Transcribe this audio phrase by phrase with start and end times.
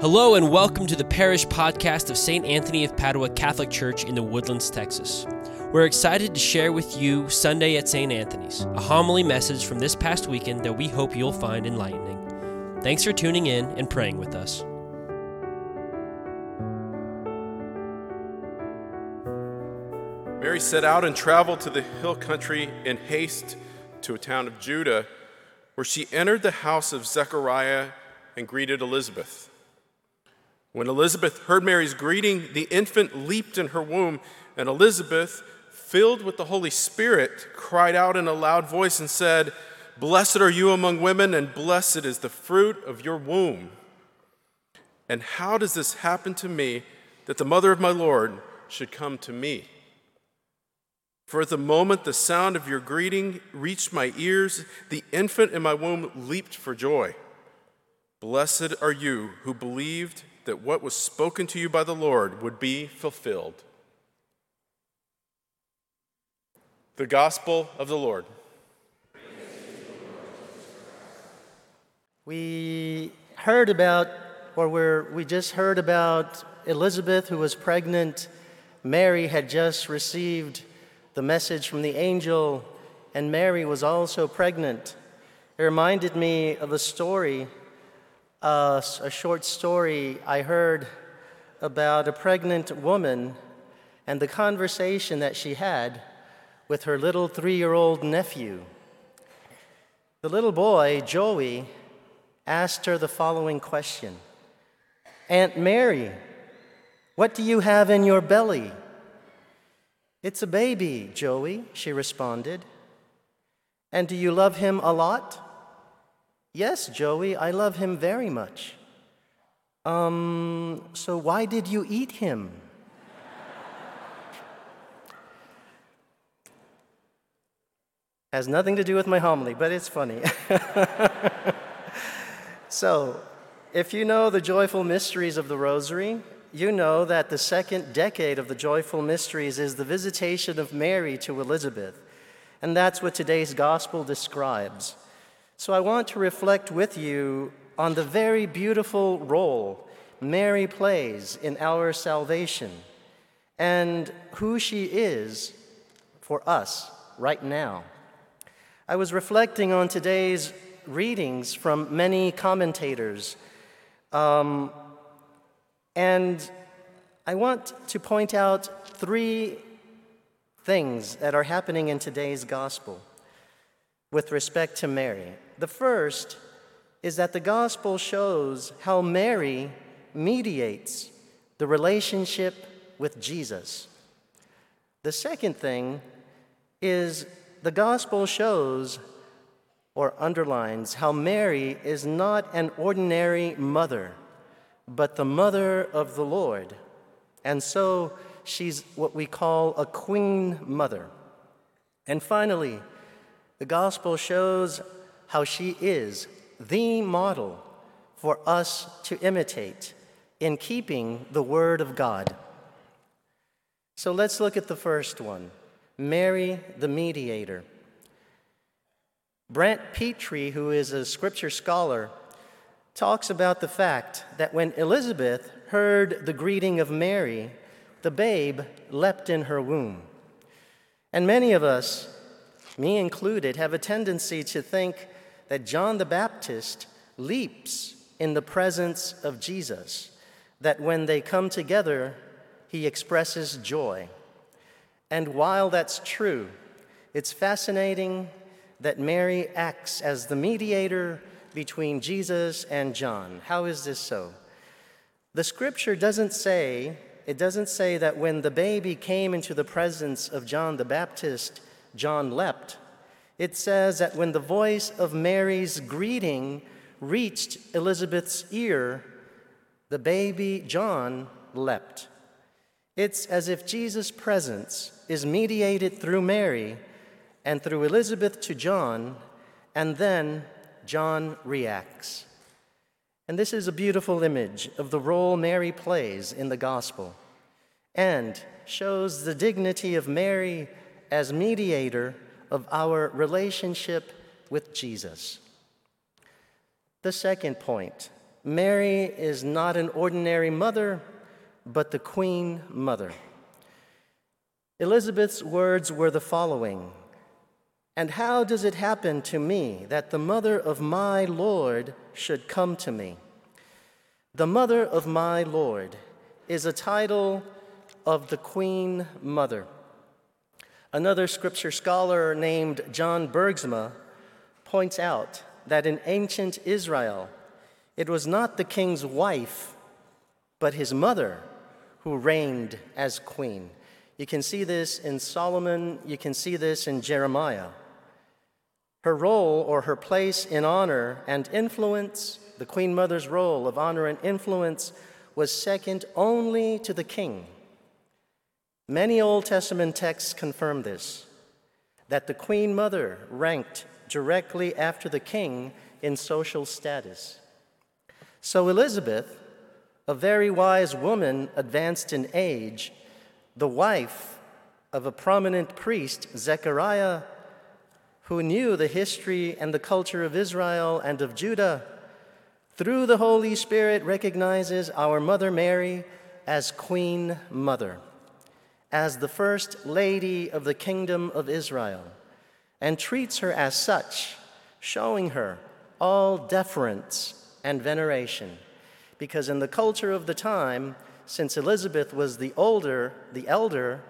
[0.00, 2.46] Hello, and welcome to the parish podcast of St.
[2.46, 5.26] Anthony of Padua Catholic Church in the Woodlands, Texas.
[5.72, 8.10] We're excited to share with you Sunday at St.
[8.10, 12.80] Anthony's, a homily message from this past weekend that we hope you'll find enlightening.
[12.80, 14.64] Thanks for tuning in and praying with us.
[20.40, 23.58] Mary set out and traveled to the hill country in haste
[24.00, 25.04] to a town of Judah,
[25.74, 27.88] where she entered the house of Zechariah
[28.34, 29.49] and greeted Elizabeth.
[30.72, 34.20] When Elizabeth heard Mary's greeting, the infant leaped in her womb,
[34.56, 39.52] and Elizabeth, filled with the Holy Spirit, cried out in a loud voice and said,
[39.98, 43.70] Blessed are you among women, and blessed is the fruit of your womb.
[45.08, 46.84] And how does this happen to me
[47.26, 49.64] that the mother of my Lord should come to me?
[51.26, 55.62] For at the moment the sound of your greeting reached my ears, the infant in
[55.62, 57.14] my womb leaped for joy.
[58.20, 62.58] Blessed are you who believed that what was spoken to you by the Lord would
[62.58, 63.62] be fulfilled.
[66.96, 68.24] The Gospel of the Lord.
[72.24, 74.08] We heard about,
[74.56, 78.26] or we're, we just heard about Elizabeth, who was pregnant.
[78.82, 80.62] Mary had just received
[81.14, 82.64] the message from the angel,
[83.14, 84.96] and Mary was also pregnant.
[85.58, 87.46] It reminded me of a story
[88.42, 90.86] a short story I heard
[91.60, 93.34] about a pregnant woman
[94.06, 96.00] and the conversation that she had
[96.66, 98.64] with her little three year old nephew.
[100.22, 101.66] The little boy, Joey,
[102.46, 104.16] asked her the following question
[105.28, 106.10] Aunt Mary,
[107.16, 108.72] what do you have in your belly?
[110.22, 112.64] It's a baby, Joey, she responded.
[113.92, 115.49] And do you love him a lot?
[116.52, 118.74] Yes, Joey, I love him very much.
[119.84, 122.50] Um, so why did you eat him?
[128.32, 130.20] Has nothing to do with my homily, but it's funny.
[132.68, 133.20] so,
[133.72, 136.20] if you know the joyful mysteries of the Rosary,
[136.52, 141.16] you know that the second decade of the joyful mysteries is the visitation of Mary
[141.18, 142.00] to Elizabeth.
[142.60, 144.96] And that's what today's gospel describes.
[145.60, 149.86] So I want to reflect with you on the very beautiful role
[150.18, 152.70] Mary plays in our salvation
[153.58, 155.52] and who she is
[156.22, 157.84] for us right now.
[158.88, 160.54] I was reflecting on today's
[160.86, 163.36] readings from many commentators,
[164.14, 164.70] um,
[165.94, 166.50] and
[167.26, 169.58] I want to point out three
[170.64, 172.98] things that are happening in today's gospel
[174.10, 175.34] with respect to Mary.
[175.60, 176.38] The first
[177.02, 179.70] is that the gospel shows how Mary
[180.14, 181.10] mediates
[181.58, 182.54] the relationship
[182.96, 183.86] with Jesus.
[185.02, 186.00] The second thing
[186.80, 187.26] is
[187.62, 189.00] the gospel shows
[189.94, 194.12] or underlines how Mary is not an ordinary mother,
[194.88, 196.74] but the mother of the Lord.
[197.44, 201.10] And so she's what we call a queen mother.
[202.06, 202.80] And finally,
[203.58, 204.80] the gospel shows
[205.30, 206.26] how she is
[206.58, 207.62] the model
[208.16, 209.94] for us to imitate
[210.40, 212.34] in keeping the Word of God.
[213.96, 215.52] So let's look at the first one
[215.96, 217.62] Mary the Mediator.
[219.48, 222.10] Brant Pitre, who is a scripture scholar,
[222.96, 227.52] talks about the fact that when Elizabeth heard the greeting of Mary,
[228.02, 230.02] the babe leapt in her womb.
[231.12, 232.08] And many of us,
[232.76, 235.06] me included, have a tendency to think
[235.50, 236.86] that John the Baptist
[237.18, 240.12] leaps in the presence of Jesus,
[240.60, 242.14] that when they come together,
[242.68, 244.08] he expresses joy.
[245.10, 246.50] And while that's true,
[247.12, 248.28] it's fascinating
[248.78, 251.20] that Mary acts as the mediator
[251.52, 253.40] between Jesus and John.
[253.44, 254.32] How is this so?
[255.34, 256.96] The scripture doesn't say,
[257.26, 261.60] it doesn't say that when the baby came into the presence of John the Baptist,
[261.96, 262.76] John leapt
[263.40, 266.60] it says that when the voice of Mary's greeting
[267.00, 269.02] reached Elizabeth's ear,
[269.88, 272.08] the baby John leapt.
[272.98, 276.76] It's as if Jesus' presence is mediated through Mary
[277.42, 279.16] and through Elizabeth to John,
[279.74, 280.44] and then
[280.84, 282.26] John reacts.
[283.26, 287.14] And this is a beautiful image of the role Mary plays in the gospel
[287.94, 290.68] and shows the dignity of Mary
[291.10, 292.14] as mediator
[292.50, 294.12] of our relationship
[294.50, 295.38] with Jesus.
[297.02, 298.10] The second point
[298.44, 301.00] Mary is not an ordinary mother,
[301.66, 303.12] but the Queen Mother.
[304.78, 306.90] Elizabeth's words were the following
[307.96, 312.76] And how does it happen to me that the mother of my Lord should come
[312.76, 313.16] to me?
[314.34, 315.96] The mother of my Lord
[316.48, 317.42] is a title
[318.06, 319.66] of the Queen Mother.
[320.92, 323.92] Another scripture scholar named John Bergsma
[324.64, 327.28] points out that in ancient Israel,
[327.96, 329.76] it was not the king's wife,
[330.58, 331.38] but his mother
[332.00, 333.70] who reigned as queen.
[334.16, 337.68] You can see this in Solomon, you can see this in Jeremiah.
[339.02, 344.08] Her role or her place in honor and influence, the queen mother's role of honor
[344.08, 344.92] and influence,
[345.36, 347.46] was second only to the king.
[348.90, 351.24] Many Old Testament texts confirm this
[352.08, 355.70] that the queen mother ranked directly after the king
[356.02, 357.38] in social status.
[358.40, 359.38] So Elizabeth,
[360.08, 362.92] a very wise woman advanced in age,
[363.56, 364.40] the wife
[364.92, 367.22] of a prominent priest, Zechariah,
[368.22, 371.84] who knew the history and the culture of Israel and of Judah,
[372.74, 376.02] through the Holy Spirit recognizes our Mother Mary
[376.44, 378.00] as Queen Mother,
[378.92, 382.04] as the first lady of the kingdom of Israel,
[382.80, 384.36] and treats her as such,
[384.80, 385.58] showing her
[386.00, 388.58] all deference and veneration.
[389.18, 390.96] Because in the culture of the time,
[391.26, 394.00] since Elizabeth was the older, the elder,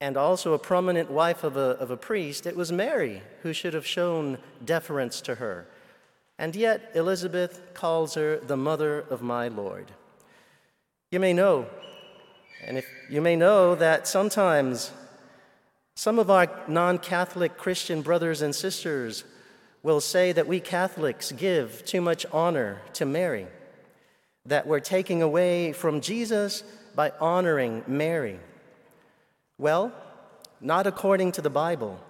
[0.00, 3.74] and also a prominent wife of a, of a priest, it was Mary who should
[3.74, 5.66] have shown deference to her.
[6.38, 9.92] And yet, Elizabeth calls her the mother of my Lord.
[11.10, 11.66] You may know,
[12.64, 14.90] and if you may know that sometimes
[15.94, 19.24] some of our non Catholic Christian brothers and sisters
[19.82, 23.46] will say that we Catholics give too much honor to Mary,
[24.44, 26.62] that we're taking away from Jesus
[26.94, 28.40] by honoring Mary.
[29.58, 29.92] Well,
[30.60, 32.00] not according to the Bible.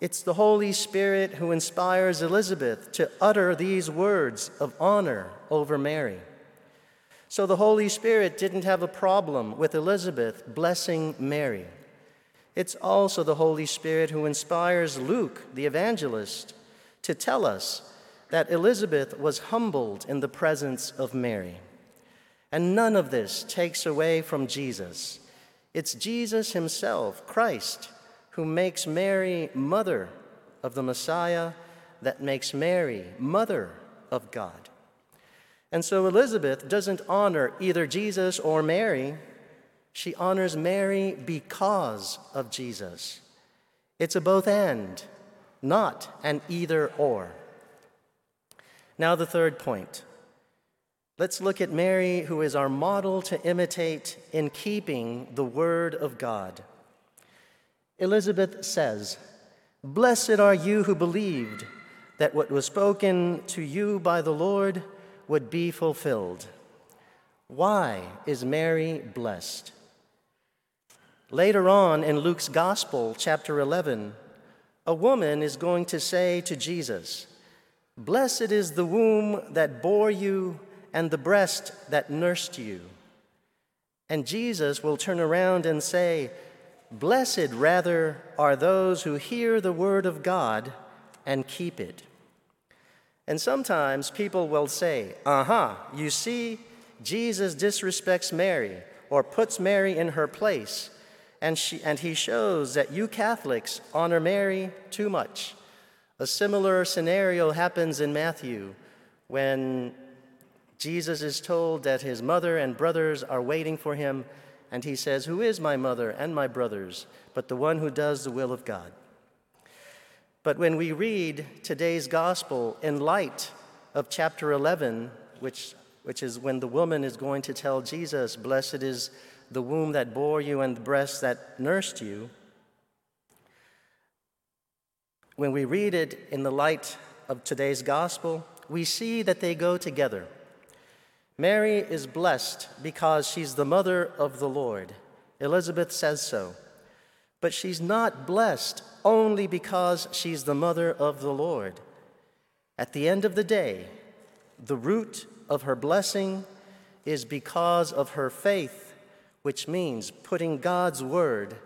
[0.00, 6.20] It's the Holy Spirit who inspires Elizabeth to utter these words of honor over Mary.
[7.28, 11.66] So the Holy Spirit didn't have a problem with Elizabeth blessing Mary.
[12.56, 16.54] It's also the Holy Spirit who inspires Luke, the evangelist,
[17.02, 17.82] to tell us
[18.30, 21.58] that Elizabeth was humbled in the presence of Mary.
[22.50, 25.20] And none of this takes away from Jesus.
[25.74, 27.90] It's Jesus himself, Christ,
[28.30, 30.08] who makes Mary mother
[30.62, 31.52] of the Messiah,
[32.00, 33.70] that makes Mary mother
[34.10, 34.68] of God.
[35.70, 39.16] And so Elizabeth doesn't honor either Jesus or Mary.
[39.92, 43.20] She honors Mary because of Jesus.
[43.98, 45.02] It's a both and
[45.60, 47.32] not an either or.
[48.96, 50.02] Now, the third point.
[51.18, 56.16] Let's look at Mary, who is our model to imitate in keeping the Word of
[56.16, 56.62] God.
[57.98, 59.18] Elizabeth says,
[59.82, 61.66] Blessed are you who believed
[62.18, 64.82] that what was spoken to you by the Lord
[65.28, 66.46] would be fulfilled.
[67.46, 69.72] Why is Mary blessed?
[71.30, 74.14] Later on in Luke's Gospel, chapter 11,
[74.86, 77.26] a woman is going to say to Jesus,
[77.98, 80.58] Blessed is the womb that bore you
[80.94, 82.80] and the breast that nursed you.
[84.08, 86.30] And Jesus will turn around and say,
[86.90, 90.72] Blessed rather are those who hear the word of God
[91.26, 92.02] and keep it.
[93.28, 96.58] And sometimes people will say, Aha, uh-huh, you see,
[97.04, 98.78] Jesus disrespects Mary
[99.10, 100.90] or puts Mary in her place
[101.40, 105.54] and, she, and he shows that you Catholics honor Mary too much.
[106.18, 108.74] A similar scenario happens in Matthew
[109.28, 109.94] when
[110.78, 114.24] Jesus is told that his mother and brothers are waiting for him,
[114.72, 118.24] and he says, Who is my mother and my brothers, but the one who does
[118.24, 118.90] the will of God?
[120.48, 123.50] But when we read today's gospel in light
[123.92, 125.74] of chapter 11, which,
[126.04, 129.10] which is when the woman is going to tell Jesus, Blessed is
[129.50, 132.30] the womb that bore you and the breast that nursed you,
[135.36, 136.96] when we read it in the light
[137.28, 140.26] of today's gospel, we see that they go together.
[141.36, 144.94] Mary is blessed because she's the mother of the Lord.
[145.40, 146.54] Elizabeth says so.
[147.40, 151.80] But she's not blessed only because she's the mother of the Lord.
[152.76, 153.86] At the end of the day,
[154.58, 156.44] the root of her blessing
[157.04, 158.88] is because of her faith
[159.42, 161.56] which means putting God's word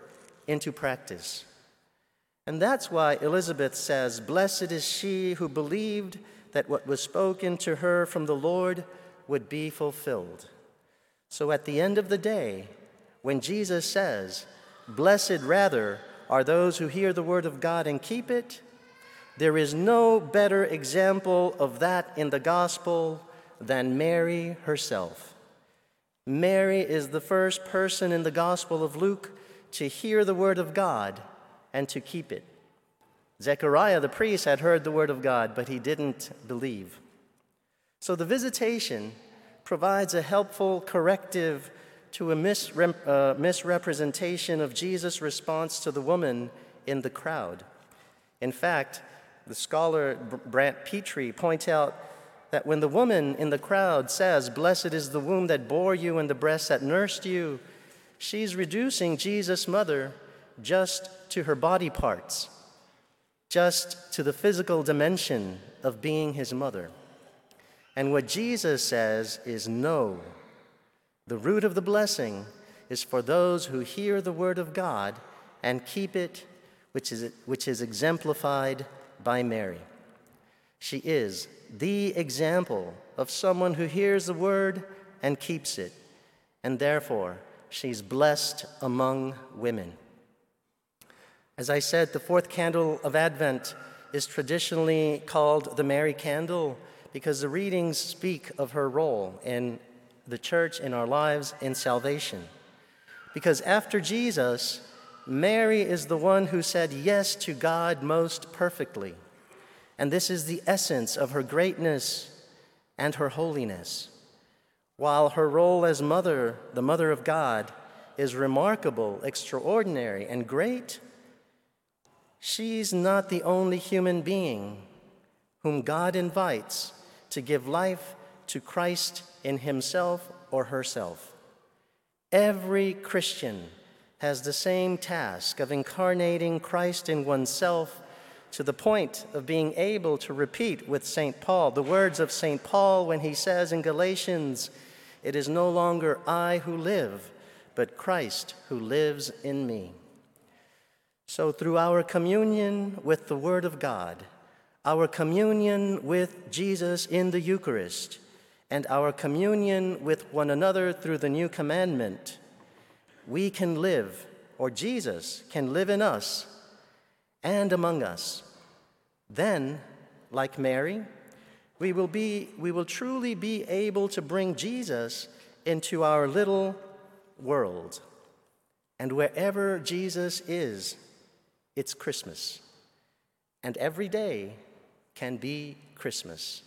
[0.47, 1.45] into practice.
[2.45, 6.19] And that's why Elizabeth says, Blessed is she who believed
[6.51, 8.83] that what was spoken to her from the Lord
[9.27, 10.47] would be fulfilled.
[11.29, 12.67] So at the end of the day,
[13.21, 14.45] when Jesus says,
[14.87, 15.99] Blessed rather
[16.29, 18.61] are those who hear the word of God and keep it,
[19.37, 23.21] there is no better example of that in the gospel
[23.59, 25.33] than Mary herself.
[26.25, 29.31] Mary is the first person in the gospel of Luke
[29.71, 31.21] to hear the word of God
[31.73, 32.43] and to keep it.
[33.41, 36.99] Zechariah the priest had heard the word of God, but he didn't believe.
[37.99, 39.13] So the visitation
[39.63, 41.71] provides a helpful corrective
[42.13, 46.49] to a misrep- uh, misrepresentation of Jesus' response to the woman
[46.87, 47.63] in the crowd.
[48.39, 49.01] In fact,
[49.47, 50.15] the scholar
[50.45, 51.95] Brant Pitre points out
[52.51, 56.19] that when the woman in the crowd says, Blessed is the womb that bore you
[56.19, 57.59] and the breast that nursed you,
[58.19, 60.13] she's reducing Jesus' mother
[60.61, 62.47] just to her body parts,
[63.49, 66.91] just to the physical dimension of being his mother.
[67.95, 70.19] And what Jesus says is no.
[71.27, 72.45] The root of the blessing
[72.89, 75.15] is for those who hear the word of God
[75.61, 76.45] and keep it,
[76.91, 78.85] which is, which is exemplified
[79.23, 79.79] by Mary.
[80.79, 84.83] She is the example of someone who hears the word
[85.21, 85.93] and keeps it,
[86.61, 87.37] and therefore
[87.69, 89.93] she's blessed among women.
[91.57, 93.75] As I said, the fourth candle of Advent
[94.11, 96.77] is traditionally called the Mary candle
[97.13, 99.79] because the readings speak of her role in
[100.27, 102.43] the church, in our lives, in salvation.
[103.33, 104.81] Because after Jesus,
[105.25, 109.15] Mary is the one who said yes to God most perfectly.
[109.97, 112.41] And this is the essence of her greatness
[112.97, 114.09] and her holiness.
[114.97, 117.71] While her role as mother, the mother of God,
[118.17, 120.99] is remarkable, extraordinary, and great,
[122.39, 124.83] she's not the only human being
[125.63, 126.93] whom God invites
[127.31, 128.15] to give life
[128.47, 131.33] to Christ in himself or herself.
[132.31, 133.69] Every Christian
[134.19, 138.01] has the same task of incarnating Christ in oneself
[138.51, 141.41] to the point of being able to repeat with St.
[141.41, 142.63] Paul the words of St.
[142.63, 144.69] Paul when he says in Galatians,
[145.23, 147.31] It is no longer I who live,
[147.75, 149.93] but Christ who lives in me.
[151.27, 154.23] So, through our communion with the Word of God,
[154.85, 158.19] our communion with Jesus in the Eucharist,
[158.73, 162.39] and our communion with one another through the new commandment,
[163.27, 164.25] we can live,
[164.57, 166.47] or Jesus can live in us
[167.43, 168.41] and among us.
[169.29, 169.79] Then,
[170.31, 171.03] like Mary,
[171.77, 175.27] we will, be, we will truly be able to bring Jesus
[175.67, 176.75] into our little
[177.39, 178.01] world.
[178.97, 180.95] And wherever Jesus is,
[181.75, 182.59] it's Christmas.
[183.61, 184.55] And every day
[185.13, 186.63] can be Christmas.